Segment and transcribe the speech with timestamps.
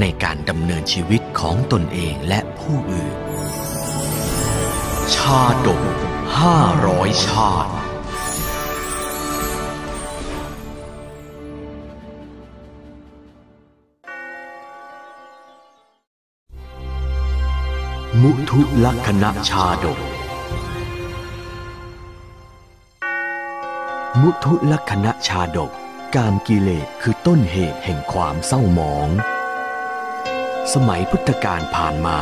[0.00, 3.16] ในการดำเนินชีวิตของตนเองและผู้อื่น
[5.14, 5.82] ชาดก
[6.38, 7.72] ห้าร้อยชาติ
[18.22, 20.00] มุทุลักษณะชาดก
[24.20, 25.70] มุทุลักษณะชาดก
[26.16, 29.08] การกิเลสคือต้นเหตุแห่งความเศร้าหมอง
[30.74, 32.18] สมัยพุทธกาลผ่านมา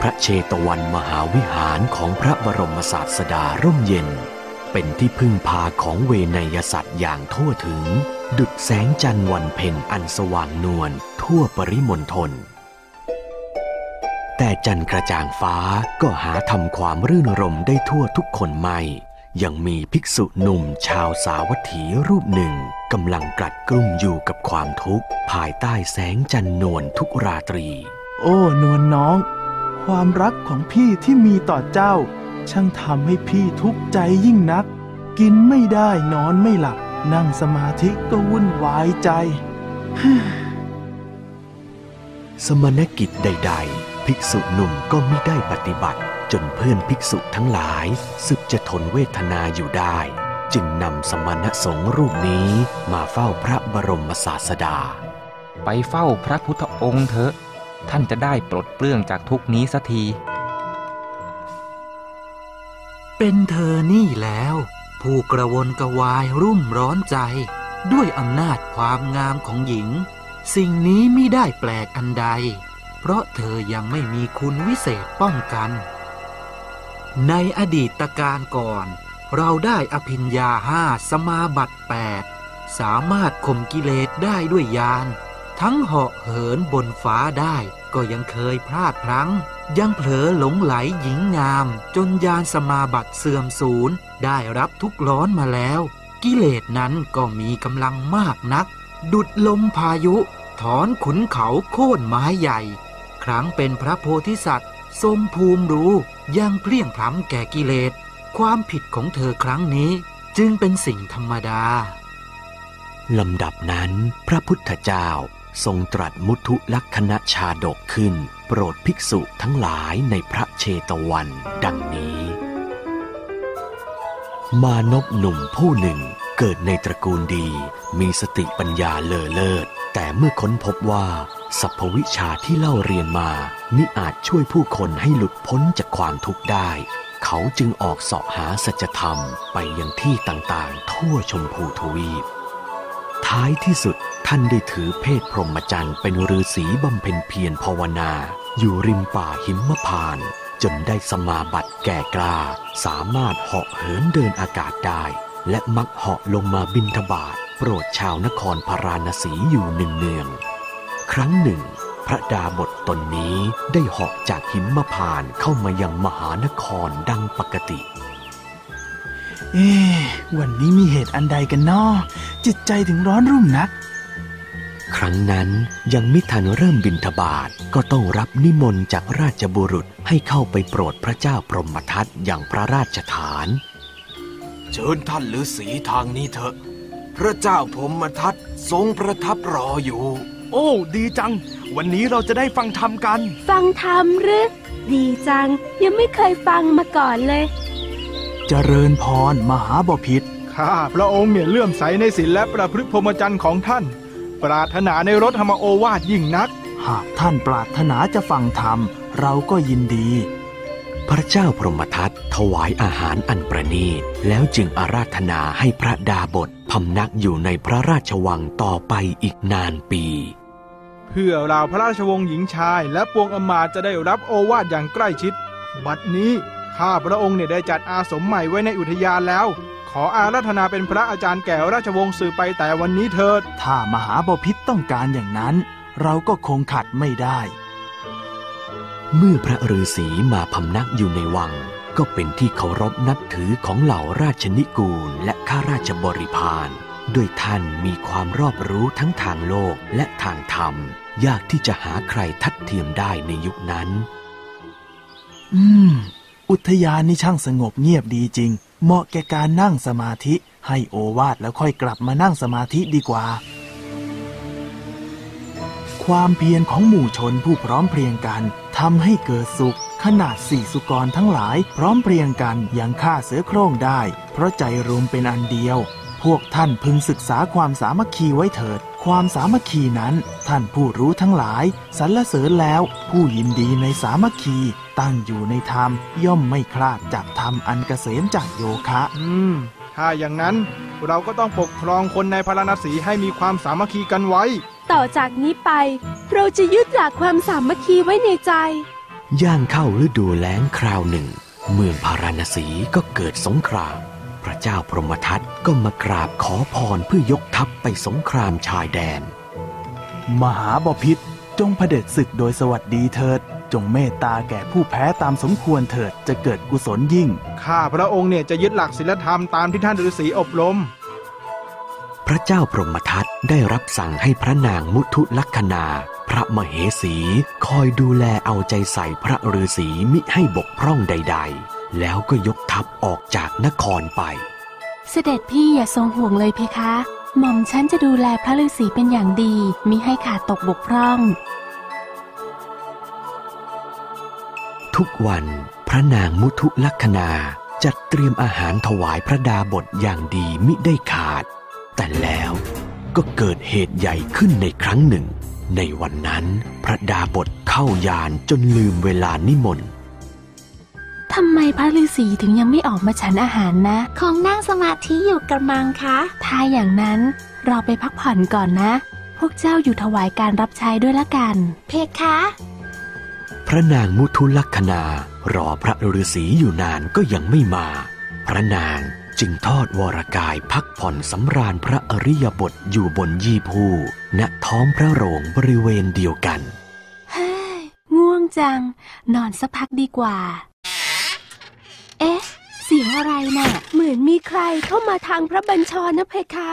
[0.00, 4.08] พระเชตวันมหาวิหารของพระบรมศาสดาร่มเย็น
[4.72, 7.82] เป็นที่พึ่งพาของเวนยสัตว์อย่างทั่วถึง
[8.38, 10.90] ดุดแสงจันทร์วันเพ็ญอันสว่างนวล
[11.22, 12.30] ทั่วปริมณฑล
[14.36, 15.56] แต่จันทร์กระจ่างฟ้า
[16.02, 18.80] ก็หาทำความรื่นรมได้ทั่วทุกคนไม่
[19.42, 22.54] ยังมีภิกษุหนุ่มชาวสาวัตถีรูปหนึ่ง
[22.92, 27.68] กำลังกลัดกลุ้มอยู่กับความทุกข์ ภายใต้แสงจันทร์นวลทุกราตรี
[28.22, 29.18] โอ้นวลน้อง
[29.84, 31.94] ความรักของพี่ที่มีต่อเจ้า
[32.50, 34.64] ช่างทำให้พี่ทุกข์ใจยิ่งนัก
[35.18, 36.78] กินไม่ได้นอนไม่หลับ
[37.12, 39.10] นั่งสมาธิก็วุ่นวายใจ
[42.46, 46.00] สมณกิจใด ๆ ภิกษุหนุ่มก็ไม่ได้ปฏิบัติ
[46.32, 47.86] จนเพื่อนภิกษุทั้งหลาย
[48.28, 49.98] สึกจะทนเวทนาอยู่ได้
[50.54, 52.50] จึงนำสมณสงฆ์รูปนี้
[52.92, 54.78] มาเฝ้าพระบรมศาสดา
[55.64, 57.32] ไปเฝ้าพระพุทธองค์เถอะ
[57.90, 60.02] ท่านจะได้ปลดเปลื้องจากทุกนี้สักที
[63.18, 64.54] เป็นเธอนี่แล้ว
[65.02, 67.16] ผู้กระวนกระวายรุ่มร้อนใจ
[67.92, 69.88] ด้วยอำนาจความงามของหญิง
[70.54, 72.26] สิ่งนี้ไม่ได้แปลกอันใด
[73.00, 75.70] เพราะเธอยังไม่มีคุณวิเศษป้องกัน
[77.28, 78.86] ในอดีตการก่อน
[79.36, 82.22] เราได้อภิญญาห้าสมาบัติแปด
[82.78, 85.06] สามารถข่มกิเลสได้ด้วยยาน
[85.60, 87.56] ทั้งเหาะเหินบนฟ้าได้
[87.94, 89.30] ก็ยังเคยพลาดพลั้ง
[89.78, 91.66] ยังเผลอหลงไหลหญิงงาม
[91.96, 93.90] จนยานสมาบัติเสื่อมสูญ
[94.24, 95.80] ได้รับทุกข์ร้อนมาแล้ว
[96.22, 98.66] กิเลสนั้นก็มีกำลังมากนัก
[99.12, 100.16] ดุดลมพายุ
[100.60, 102.60] ถอนขุนเขาโค่นไม้ใหญ่
[103.24, 104.69] ครั้งเป็นพระโพธิสัตว์
[105.02, 105.92] ทรงภูมิรู้
[106.38, 107.92] ยังเพลี่ยงพล้ำแก่กิเลส
[108.38, 109.90] ความผิดของเธอครั้งนี้
[110.38, 111.62] จึงเป็นสิ่งธรรมดา
[113.18, 113.90] ลำดับนั้น
[114.28, 115.08] พระพุทธเจ้า
[115.64, 118.14] ทรงตรัสมุทุลักษณะชาดกขึ้น
[118.46, 121.28] โปรดภิกษุทั้งหลายในพระเชตวัน
[121.64, 122.20] ดังนี้
[124.62, 126.00] มานพหนุ่มผู้หนึ่ง
[126.38, 127.48] เกิดในตระกูลดี
[127.98, 131.06] มีสติปัญญาเลอเลิศ แต่เมื่อค้นพบว่า
[131.58, 133.30] สัพพวิชาที่เล่าเรียนมา
[133.76, 136.70] มิอาจช่วยผู้คนให้หลุดพ้นจากความทุกข์ได้
[137.24, 139.18] เขาจึงออกเสาะหาสัจธรรม
[139.52, 142.24] ไปยังที่ต่างๆ ทั่วชมพูทวีป
[143.26, 143.96] ท้ายที่สุด
[144.26, 148.12] ท่านได้ถือเพศพรหมจรรย์เป็นฤาษีบำเพ็ญเพียรภาวนา
[148.58, 150.28] อยู่ริมป่าหิมพานต์
[150.62, 152.38] จนได้สมาบัติแก่กล้า
[152.84, 155.04] สามารถเหาะเหินเดินอากาศได้
[155.50, 160.49] และมักเหาะลงมาบินทบาทโปรดชาวนครพาราณสีอยู่เนืองๆ
[161.12, 161.60] ครั้งหนึ่ง
[162.06, 163.36] พระดาบทตนนี้
[163.72, 167.80] ได้เหาะจากหิมพานต์เข้ามายังมหานครดังปกติ
[169.54, 170.00] เอ๊ะ
[170.38, 171.92] วันนี้มีเหตุอันใดกันนาะ
[172.46, 173.70] จิตใจถึงร้อนรุ่มนัก
[174.96, 175.48] ครั้งนั้น
[175.94, 183.46] ยังไม่ทันเริ่มบินทบาทก็ต้องรับนิมนต์จากราชบุรุษให้เข้าไปโปรดพระเจ้าพรหมทัตอย่างพระราชฐาน
[184.72, 186.54] เชิญท่านฤาษีทางนี้เถอะ
[187.16, 188.34] พระเจ้าพรหมทัต
[188.70, 190.04] ทรงประทับรออยู่
[190.52, 191.32] โอ้ ดีจัง
[191.76, 194.46] วันนี้เราจะได้ฟังธรรมกัน ฟังธรรมหรือ
[194.90, 195.48] ดีจัง
[195.82, 197.44] ยังไม่เคยฟังมาก่อนเลย
[198.48, 200.22] เจริญพรมหาบพิษ
[200.54, 203.84] ข้าพระองค์เนี่ยเลื่อมใสในศีลและประพฤติพรหมจรรย์ของท่าน
[204.42, 206.48] ปรารถนาในรถธรรมโอวาทยิ่งนัก
[206.86, 208.78] หากท่านปรารถนาจะฟังธรรม
[209.20, 210.08] เราก็ยินดี
[211.08, 220.04] พระเจ้าพรหมทัตถวายอาหารอันประณีตแล้วจึงอาราธนาให้พระดาบทพำนักอยู่ในพระราชวังต่อไปอีกนานปี
[221.10, 225.32] เพื่อเราพระราชวงศ์หญิงชาย และปวงอมาตจะได้รับโอวาทอย่างใกล้ชิด
[225.86, 226.32] บัดนี้
[226.76, 229.46] ข้าพระองค์เนี่ยได้จัดอาสมใหม่ไว้ในอุทยานแล้ว
[229.90, 235.54] ขออาราธนาเป็นพระอาจารย์แก่ราชวงศ์สืบไปแต่วันนี้เถิด ถ้ามหาบพิษต้องการอย่างนั้น
[236.02, 237.40] เราก็คงขัดไม่ได้
[239.16, 241.52] เมื่อพระฤาษีมาพำนักอยู่ในวัง
[241.98, 246.68] ก็เป็นที่เคารพนับถือของเหล่าราชนิกูลและข้าราชบริพาร
[247.16, 250.74] ด้วยท่านมีความรอบรู้ทั้งทางโลกและทางธรรม
[251.26, 253.88] ยากที่จะหาใครทัดเทียมได้ในยุคนั้น
[255.54, 255.92] อืม
[256.50, 258.50] อุทยานนี่ช่างสงบเงียบดีจริง
[258.84, 260.34] เหมาะแก่การนั่งสมาธิ
[260.68, 263.26] ให้โอวาทแล้วค่อยกลับมานั่งสมาธิดีกว่า
[266.04, 268.42] ความเพียรของหมู่ชนผู้พร้อมเพรียงกัน
[268.78, 274.00] ทำให้เกิดสุขขนาดสี่สุกรทั้งหลาย พร้อมเพรียงกันยังฆ่าเสือโคร่งได้
[274.32, 275.78] เพราะใจรวมเป็นอันเดียว
[276.22, 280.14] พวกท่านพึงศึกษาความสามัคคีไว้เถิด ความสามัคคีนั้น
[280.48, 281.64] ท่านผู้รู้ทั้งหลาย
[281.98, 284.58] สรรเสริญแล้ว ผู้ยินดีในสามัคคี
[285.00, 285.90] ตั้งอยู่ในธรรม
[286.24, 289.52] ย่อมไม่คลาดจากธรรมอันเกษมจากโยคะ อืม
[289.96, 290.56] ถ้าอย่างนั้น
[291.06, 294.44] เราก็ต้องปกครองคนในพาราณสีให้มีความสามัคคีกันไว้
[294.92, 295.70] ต่อจากนี้ไป
[296.32, 298.52] เราจะยึดหลักความสามัคคีไว้ในใจ
[299.42, 301.26] ย่างเข้าฤดูแล้งคราวหนึ่ง
[301.72, 303.96] เมืองพาราณสีก็เกิดสงคราม
[304.44, 309.22] พระเจ้าพรหมทัตก็มากราบขอพรเพื่อยกทัพไปสงครามชายแดน
[310.42, 311.18] มหาบพิษ
[311.58, 313.40] จงเผด็จศึกโดยสวัสดีเถิด
[313.72, 317.28] จงเมตตาแก่ผู้แพ้ตามสมควรเถิดจะเกิดกุศลยิ่ง
[317.64, 320.76] ข้าพระองค์เนี่ยจะยึดหลักศีลธรรมตามที่ท่านฤาษีอบรม
[322.26, 325.84] พระเจ้าพรหมทัตได้รับสั่งให้พระนางมุทุลักษณา
[326.30, 327.16] พระมเหสี
[327.66, 334.22] คอยดูแลเอาใจใส่พระฤาษีมิให้บกพร่องใด ๆ แล้วก็ยกทัพออกจากนครไป
[335.10, 336.94] เสด็จพี่อย่าทรงห่วงเลยเพคะ
[337.38, 339.54] หม่อมฉันจะดูแลพระฤาษีเป็นอย่างดี
[339.88, 341.20] มิให้ขาดตกบกพร่อง
[344.96, 345.44] ทุกวัน
[345.88, 347.30] พระนางมุทุลักษณา
[347.84, 351.44] จัดเตรียมอาหารถวายพระดาบทอย่างดีมิได้ขาด
[351.96, 352.52] แต่แล้ว
[353.16, 355.24] ก็เกิดเหตุใหญ่ขึ้นในครั้งหนึ่ง
[355.76, 356.44] ในวันนั้น
[356.84, 359.88] พระดาบทเข้ายานจนลืมเวลานิมนต์
[361.34, 367.20] ทำไมพระฤาษีถึงยังไม่ออกมาฉันอาหารนะ คงนั่งสมาธิอยู่กระมังคะ ถ้าอย่างนั้น
[367.66, 368.92] เราไปพักผ่อนก่อนนะ
[369.38, 371.56] พวกเจ้าอยู่ถวายการรับใช้ด้วยละกัน
[371.88, 372.36] เพคะ
[373.68, 375.02] พระนางมุทุลักษณา
[375.54, 377.86] รอพระฤาษีอยู่นานก็ยังไม่มา
[378.48, 379.00] พระนาง
[379.40, 383.84] จึงทอดวรกายพักผ่อนสำราญพระอริยบทอยู่บนยีภู
[384.38, 386.60] ณท้องพระโรงบริเวณเดียวกัน
[387.32, 387.80] เฮ้ย
[388.16, 388.80] ง่วงจัง
[389.34, 396.72] นอนสักพักดีกว่าเอ๊ะเสียงอะไรน่ะ เหมือนมีใครเข้ามาทางพระบัญชรนะเพคะ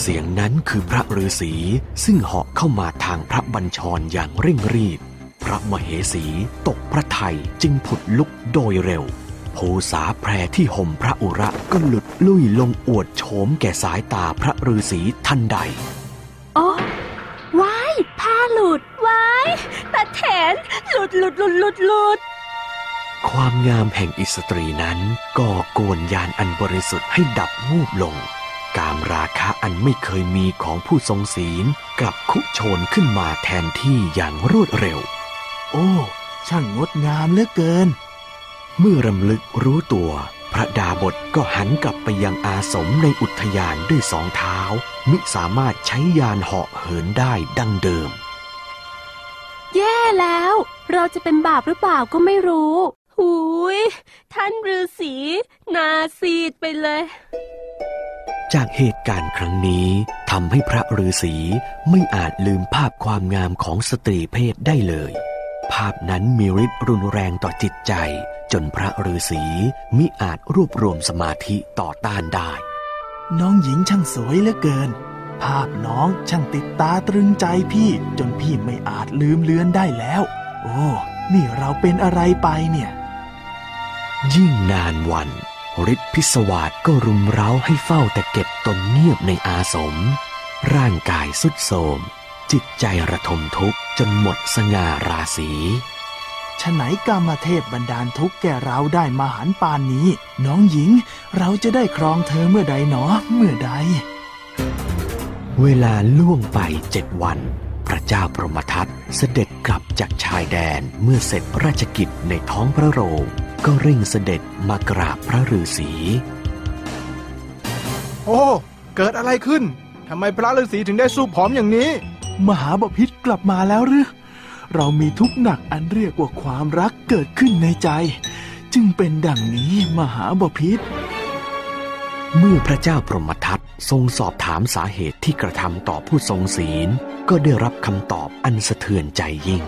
[0.00, 1.52] เสียงนั้นคือพระฤาษี
[2.04, 4.98] ซึ่งเหาะเข้ามาทางพระบัญชรอย่างเร่งรีบ
[5.44, 6.24] พระมเหสี
[6.66, 9.04] ตกพระทัยจึงผุดลุกโดยเร็ว
[9.56, 15.56] ภูษาแพรที่ห่มพระอุระก็หลุดลุ่ยลงอวดโฉมแก่สายตาพระฤาษีทันใด
[16.56, 16.68] โอ้
[17.60, 19.48] ว้ายผ้าหลุดว้าย
[19.94, 20.22] ตาแถ
[20.52, 20.54] น
[20.90, 22.18] หลุดหลุดหลุดหลุดหลุด
[23.30, 24.98] ความงามแห่งอิสตรีนั้น
[25.38, 28.16] ก่อกวนยานอันบริสุทธิ์ให้ดับวูบลง
[28.76, 31.66] กามราคะอันไม่เคยมีของผู้ทรงศีล
[32.00, 34.98] กลับคุโชนขึ้นมาแทนที่อย่างรวดเร็ว
[35.72, 35.90] โอ้
[36.48, 37.88] ช่างงดงามเหลือเกิน
[38.78, 40.12] เมื่อรำลึกรู้ตัว
[40.52, 44.58] พระดาบทก็หันกลับไปยังอาสมในอุทยานด้วยสองเท้า
[45.10, 48.10] มิสามารถใช้ยานเหาะเหินได้ดังเดิม
[49.74, 50.54] แย่แล้ว
[50.92, 52.74] เราจะเป็นบาปหรือเปล่าก็ไม่รู้
[53.16, 53.32] หู
[53.76, 53.78] ย
[54.34, 55.14] ท่านฤาษี
[55.70, 55.88] หนา
[56.18, 57.02] ซีดไปเลย
[58.54, 59.88] จากเหตุการณ์ครั้งนี้
[60.30, 61.34] ทำให้พระฤาษี
[61.90, 65.12] ไม่อาจลืมภาพความงามของสตรีเพศได้เลย
[65.72, 67.92] ภาพนั้นมีฤทธิ์รุนแรงต่อจิตใจ
[68.52, 69.44] จนพระฤาษี
[69.96, 72.52] มิอาจรวบรวมสมาธิต่อต้านได้
[73.40, 74.90] น้องหญิงช่างสวยเหลือเกิน
[75.42, 80.22] ภาพน้องช่างติดตาตรึงใจพี่ จนพี่ไม่อาจลืมเลือนได้แล้ว
[80.62, 80.86] โอ้
[81.32, 82.90] นี่เราเป็นอะไรไปเนี่ย
[84.34, 85.30] ยิ่งนานวัน
[85.92, 89.94] ฤทธิ์พิศวาสก็รุมเร้าให้เฝ้าแต่เก็บตนเงียบในอาสม
[90.74, 91.98] ร่างกายสุดโทรม
[92.52, 95.50] จิตใจระทมทุกข์จนหมดสง่าราศี
[96.60, 100.08] ฉไหนกามเทพบันดาลทุกข์แก่เราได้มาหันปานนี้
[100.44, 100.90] น้องหญิง
[101.38, 103.70] เราจะได้ครองเธอเมื่อใดหนอเมื่อใด
[105.62, 106.58] เวลาล่วงไป
[106.90, 107.38] เจ็ดวัน
[107.88, 113.26] พระเจ้าพรหมทัตเสด็จกลับจากชายแดนเมื่อเสร็จราชกิจในท้องพระโรง
[113.64, 115.90] ก็เร่งเสด็จมากราบพระฤาษี
[118.26, 118.42] โอ้
[118.96, 119.62] เกิดอะไรขึ้น
[120.08, 121.90] ทำไมพระฤาษีถึงได้สู้ผอมอย่างนี้
[122.48, 124.08] มหาบพิษกลับมาแล้วหรือ
[124.74, 127.88] เรามีทุกข์หนักอันเรียกว่าความรักเกิดขึ้นในใจ
[128.74, 130.78] จึงเป็นดังนี้มหาบพิษ
[132.38, 136.88] เมื่อพระเจ้าพรหมทัตทรงสอบถามสาเหตุที่กระทำต่อผู้ทรงศีล
[137.28, 139.62] ก็ได้รับคำตอบอันสะเทือนใจยิ่ง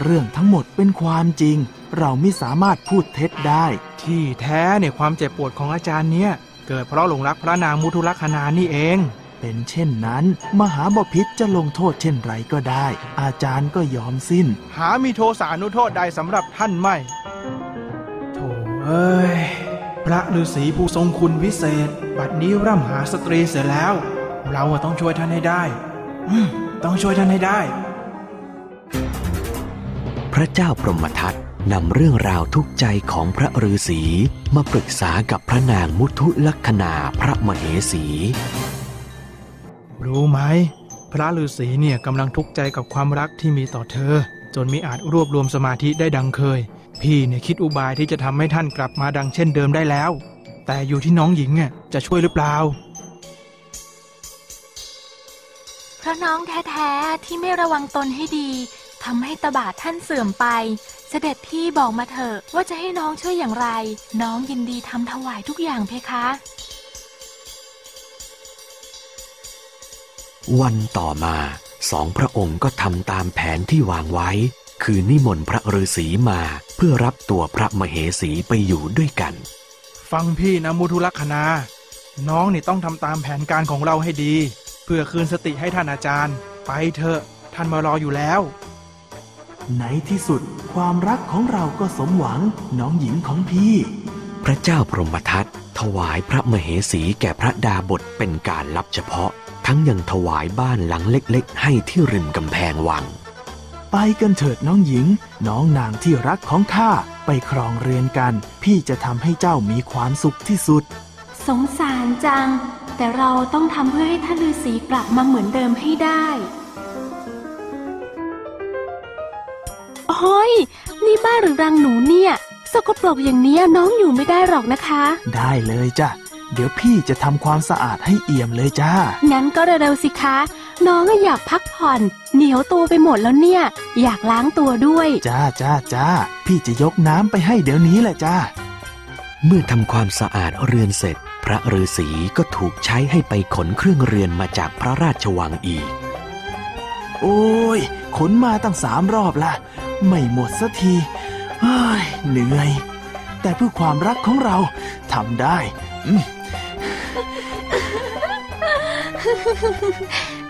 [0.00, 1.56] เรื่องทั้งหมดเป็นความจริง
[1.98, 3.66] เราไม่สามารถพูดเท็จได้
[4.02, 6.32] ที่แท้เนี่ยความเจ็บปวดของอาจารย์เนี่ย
[6.68, 8.98] เกิดเพราะหลงรักพระนางมุทุลักษณานี่เอง
[9.40, 10.24] เป็นเช่นนั้น
[10.60, 12.86] มหาบพิษจะลงโทษเช่นไรก็ได้
[13.20, 16.96] อาจารย์ก็ยอมสิ้น หามีโทสานุโทษใดสำหรับท่านไม่
[18.34, 18.38] โถ
[18.84, 19.36] เอ้ย
[20.06, 21.88] พระฤาษีผู้ทรงคุณวิเศษ
[22.18, 23.94] บัดนี้ร่ำหาสตรีเสียแล้ว
[24.52, 25.62] เราอะต้องช่วยท่านให้ได้
[26.30, 26.46] อืม
[26.84, 27.60] ต้องช่วยท่านให้ได้
[30.40, 31.34] พระเจ้าพรหมทัต
[31.72, 34.02] นำเรื่องราวทุกข์ใจของพระฤาษี
[34.54, 38.04] มาปรึกษากับพระนางมุทุลักษณาพระมเหสี
[40.04, 40.40] รู้ไหม
[41.12, 44.14] พระฤาษีเนี่ยกำลังทุกข์ใจกับความรักที่มีต่อเธอ
[44.54, 46.60] จนมีอาจรวบรวมสมาธิได้ดังเคย
[47.02, 50.10] พี่เนี่ยคิดอุบายที่จะทำให้ท่านกลับมาดังเช่นเดิมได้แล้ว
[50.66, 52.54] แต่อยู่ที่น้องหญิงอะจะช่วยหรือเปล่า
[55.98, 58.50] เพราะน้องแท้ๆที่ไม่ระวังตนให้ดี
[59.06, 60.46] ทำให้ตบาทท่านเสื่อมไป
[61.08, 63.68] เสด็จพี่บอกมาเถอะว่าจะให้น้องช่วยอย่างไร
[64.22, 66.26] น้องยินดีทำถวายทุกอย่างเพคะ
[70.60, 71.36] วันต่อมา
[71.90, 74.30] สองพระองค์ก็ทำตามแผนที่วางไว้
[74.84, 76.40] คือนิมนต์พระฤาษีมา
[76.76, 79.34] เพื่อรับตัวพระมเหสีไปอยู่ด้วยกัน
[80.12, 81.42] ฟังพี่นะมุทุลักษณา
[82.28, 84.34] น้องนี่ต้องทำตามแผนการของเราให้ดี
[84.84, 86.34] เพื่อคืนสติให้ท่านอาจารย์
[86.66, 87.20] ไปเถอะ
[87.54, 88.42] ท่านมารออยู่แล้ว
[89.78, 90.40] ในที่สุด
[90.74, 92.40] ความรักของเราก็สมหวัง
[92.78, 93.74] น้องหญิงของพี่
[94.44, 95.46] พระเจ้าพรหมทัต
[95.78, 99.30] ถวายพระมเหสีแก่พระดาบทเป็นการลับเฉพาะ
[99.66, 103.04] ทั้งยังถวายบ้านหลังเล็กๆ ให้ที่ริมกำแพงวัง
[103.92, 105.06] ไปกันเถิดน้องหญิง
[105.48, 106.90] น้องนางที่รักของข้า
[107.26, 110.82] ไปครองเรือนกัน พี่จะทำให้เจ้ามีความสุขที่สุด
[111.46, 112.48] สงสารจัง
[112.96, 116.28] แต่เราต้องทำเพื่อให้ท่านฤาษีกลับมาเหมือนเดิมให้ได้
[121.26, 122.32] บ้านหรือรังหนูเนี่ย
[122.72, 125.02] สกปรกอย่างเนี้ยน้องอยู่ไม่ได้หรอกนะคะ
[125.34, 126.10] ได้เลยจ้ะ
[126.54, 128.92] เดี๋ยวพี่จะทำความสะอาดให้เอี่ยมเลยจ้า
[129.30, 130.36] งั้นก็เร็วๆสิคะ
[130.86, 132.00] น้องอยากพักผ่อน
[132.34, 133.62] เหนียวตัวไปหมดแล้วเนี่ย
[134.02, 136.08] อยากล้างตัวด้วย จ้าจ้าจ้า
[136.46, 138.36] พี่จะยกน้ำไปให้เดี๋ยวนี้แหละจ้า
[139.44, 145.88] เมื่อทำความสะอาดเรือนเสร็จ พระฤาษีก็ถูกใช้ให้ไปขนเครื่องเรือนมาจากพระราชวังอีก
[147.20, 147.80] โอ้ย
[148.16, 149.52] ขนมาตั้งสามรอบละ
[150.06, 150.94] ไม่หมดสักที
[151.60, 152.70] เฮ้ยเหนื่อย
[153.42, 154.56] แต่เพื่อความรักของเรา
[155.12, 155.58] ทำได้
[156.06, 156.22] อืม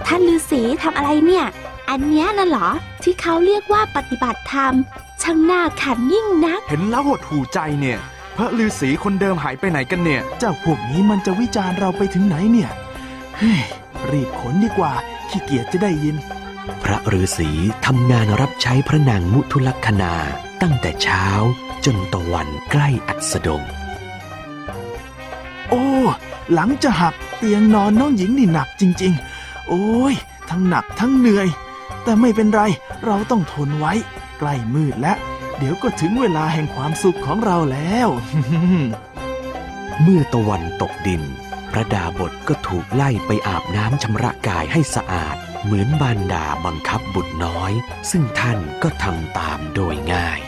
[0.06, 1.44] ท่านฤาษีทำอะไรเนี่ย
[1.90, 2.68] อันเนี้ยน่ะเหรอ
[3.02, 4.72] ที่เขาเรียกว่าปฏิบัติธรรม
[5.22, 7.98] ช่างน่าขันยิ่งนัก เห็นแล้วหดหูใจเนี่ย
[8.36, 12.70] พระฤาษีคนเดิมหายไปไหนกันเนี่ย เจ้าพวกนี้มันจะวิจารณ์เราไปถึงไหนเนี่ย
[13.38, 13.60] เฮ้ย
[14.10, 14.92] รีบขนดีกว่า
[15.28, 16.16] ขี้เกียจจะได้ยิน
[16.82, 17.50] พระฤาษี
[17.86, 20.14] ทำงานรับใช้พระนางมุทุลักษณา
[20.62, 21.26] ตั้งแต่เช้า
[21.84, 23.62] จนตะวันใกล้อัสดง
[25.70, 25.86] โอ้
[26.52, 30.14] หลังจะหักเตียงนอนน้องหญิงนี่หนักจริง ๆ โอ้ย
[30.50, 31.48] ทั้งหนักทั้งเหนื่อย
[32.02, 32.62] แต่ไม่เป็นไร
[33.04, 33.92] เราต้องทนไว้
[34.38, 35.16] ใกล้มืดแล้ว
[35.58, 38.08] เดี๋ยวก็ถึงเวลาแห่งความสุขของเราแล้ว
[40.02, 41.22] เมื่อตะวันตกดิน
[41.72, 47.72] พระดาบทก็ถูกไล่ไปอาบน้ำชำระกายให้สะอาด เหมือนบานดาบังคับบุตรน้อย
[48.10, 50.40] ซึ่งท่านก็ทำตามโดยง่าย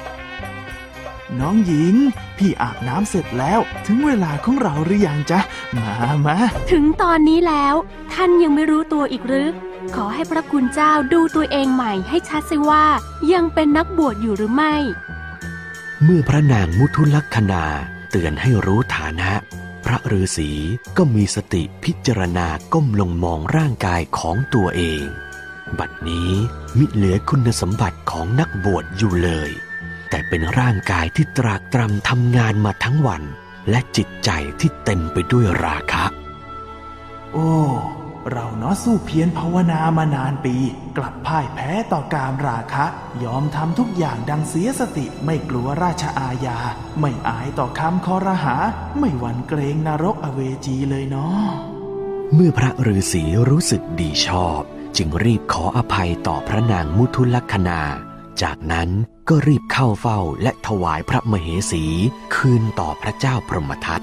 [1.40, 1.94] น้องหญิง
[2.36, 5.40] พี่อาบน้ำเสร็จแล้ว ถึงเวลาของเราหรือยังจ๊ะ
[5.76, 5.92] มา
[6.26, 6.36] มา
[6.70, 7.74] ถึงตอนนี้แล้ว
[8.12, 9.48] ท่านยังไม่รู้ตัวอีกหรือ
[9.94, 12.84] ขอให้พระคุณเจ้าดูตัวเองใหม่ให้ชัดสิว่า
[13.32, 14.74] ยังเป็นนักบวชอยู่หรือไม่
[16.04, 17.64] เมื่อพระนางมุทุลักษณา
[18.10, 19.30] เตือนให้รู้ฐานะ
[19.90, 20.50] พระฤาษี
[20.96, 25.04] ก็มีสติพิจารณาก้มลงมองร่างกายของตัวเอง
[25.78, 26.30] บัดนี้
[26.78, 29.50] มิเหลือคุณสมบัติของนักบวชอยู่เลย
[30.10, 33.22] แต่เป็นร่างกายที่ตรากตรำทำงานมาทั้งวัน
[33.70, 34.30] และจิตใจ
[34.60, 36.04] ที่เต็มไปด้วยราคะ
[37.32, 37.52] โอ้
[38.32, 40.56] เราเนาะสู้เพียรภาวนามานานปี
[40.96, 42.86] กลับพ่ายแพ้ต่อการราคะ
[43.24, 46.58] ยอมทำทุกอย่างดังเสียสติไม่กลัวราชอาญา
[47.00, 48.56] ไม่อายต่อคำคอรหา
[48.98, 51.42] ไม่หวั่นเกรงนรกอเวจีเลยเนาะ
[52.34, 54.62] เมื่อพระฤาษีรู้สึกดีชอบ
[54.96, 57.80] จึงรีบขออภัยต่อพระนางมุทุลักษณา
[58.42, 58.88] จากนั้น
[59.28, 61.84] ก็รีบเข้าเฝ้าและถวายพระมเหสี
[62.34, 64.02] คืนต่อพระเจ้าพรหมทัต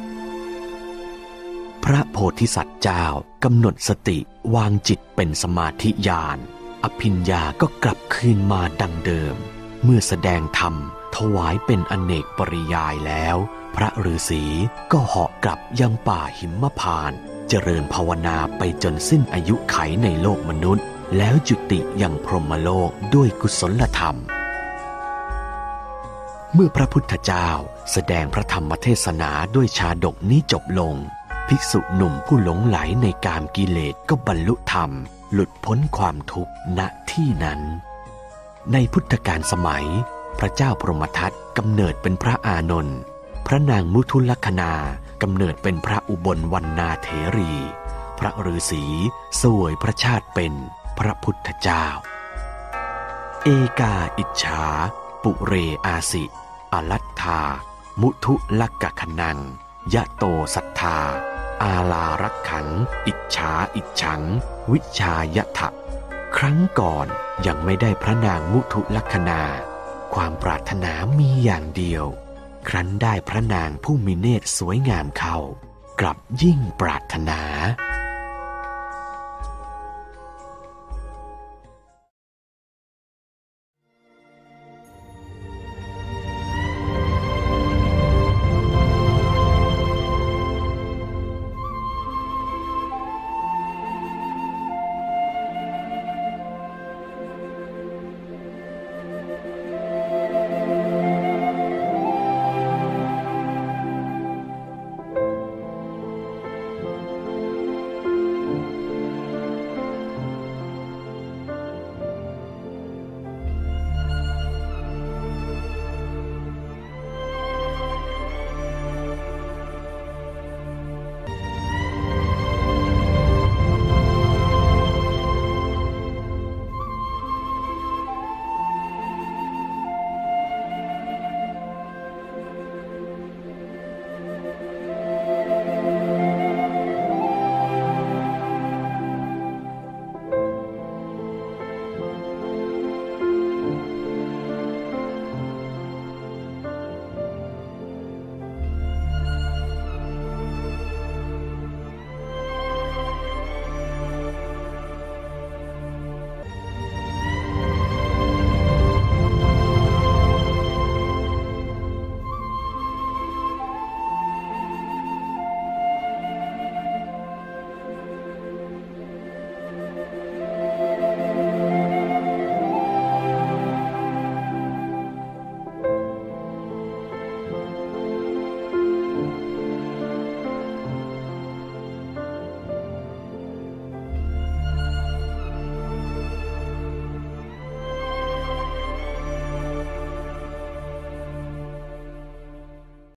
[1.86, 3.06] พระโพธิสัตว์เจ้า
[3.50, 4.20] กำหนดสติ
[4.56, 6.38] วางจิตเป็นสมาธิญาณ
[6.84, 9.36] อภิญญาก็กลับคืนมาดังเดิม
[9.84, 10.74] เมื่อแสดงธรรม
[11.16, 13.38] ถวายเป็นอเนกปริยายแล้ว
[13.76, 14.44] พระฤาษี
[14.92, 17.16] ก็เหาะกลับยังป่าหิมพานต
[17.50, 20.86] เจริญภาวนาไปจนสิ้นอายุไขในโลกมนุษย์
[21.18, 24.18] แล้วจุติยังพรหมโลกด้วยกุศลธรรม
[26.54, 27.50] เมื่อพระพุทธเจ้า
[27.92, 30.96] แสดงพระธรรมเทศนาด้วยชาดกนี้จบลง
[31.50, 34.92] ภิกษุหนุ่มผู้หลงไหลในกามกิเลสก็บรรลุธรรม
[35.34, 36.80] หลุดพ้นความทุกข์ณ
[37.12, 37.62] ที่นั้น
[38.74, 39.88] ในพุทธกาลสมัย
[40.40, 43.00] พระเจ้าพรหมทัตกำเนิดเป็นพระอานนท์
[43.48, 44.72] พระนางมุทุลักษณา
[45.22, 47.52] กำเนิดเป็นพระอุบลวันนาเถรี
[48.20, 48.84] พระฤาษี
[49.42, 50.54] สวยพระชาติเป็น
[51.00, 51.86] พระพุทธเจ้า
[53.44, 53.50] เอ
[53.80, 54.64] กาอิจฉา
[55.24, 55.54] ปุเร
[55.86, 56.24] อาสิ
[56.74, 57.42] อลัตธา
[58.02, 59.40] มุทุลกกะขนัง
[59.94, 60.24] ยะโต
[60.56, 60.98] สัทธา
[61.64, 62.68] อาลารักขัง
[63.08, 64.22] อิจฉาอิจฉัง
[64.72, 65.70] วิชายะทะ
[66.38, 67.08] ครั้งก่อน
[67.48, 69.42] ยังไม่ได้พระนางมุทุลักษณา
[70.14, 72.06] ความปรารถนามีอย่างเดียว
[72.68, 75.38] ครั้นได้พระนางผู้มีเนตรสวยงามเข้า
[76.00, 77.42] กลับยิ่งปรารถนา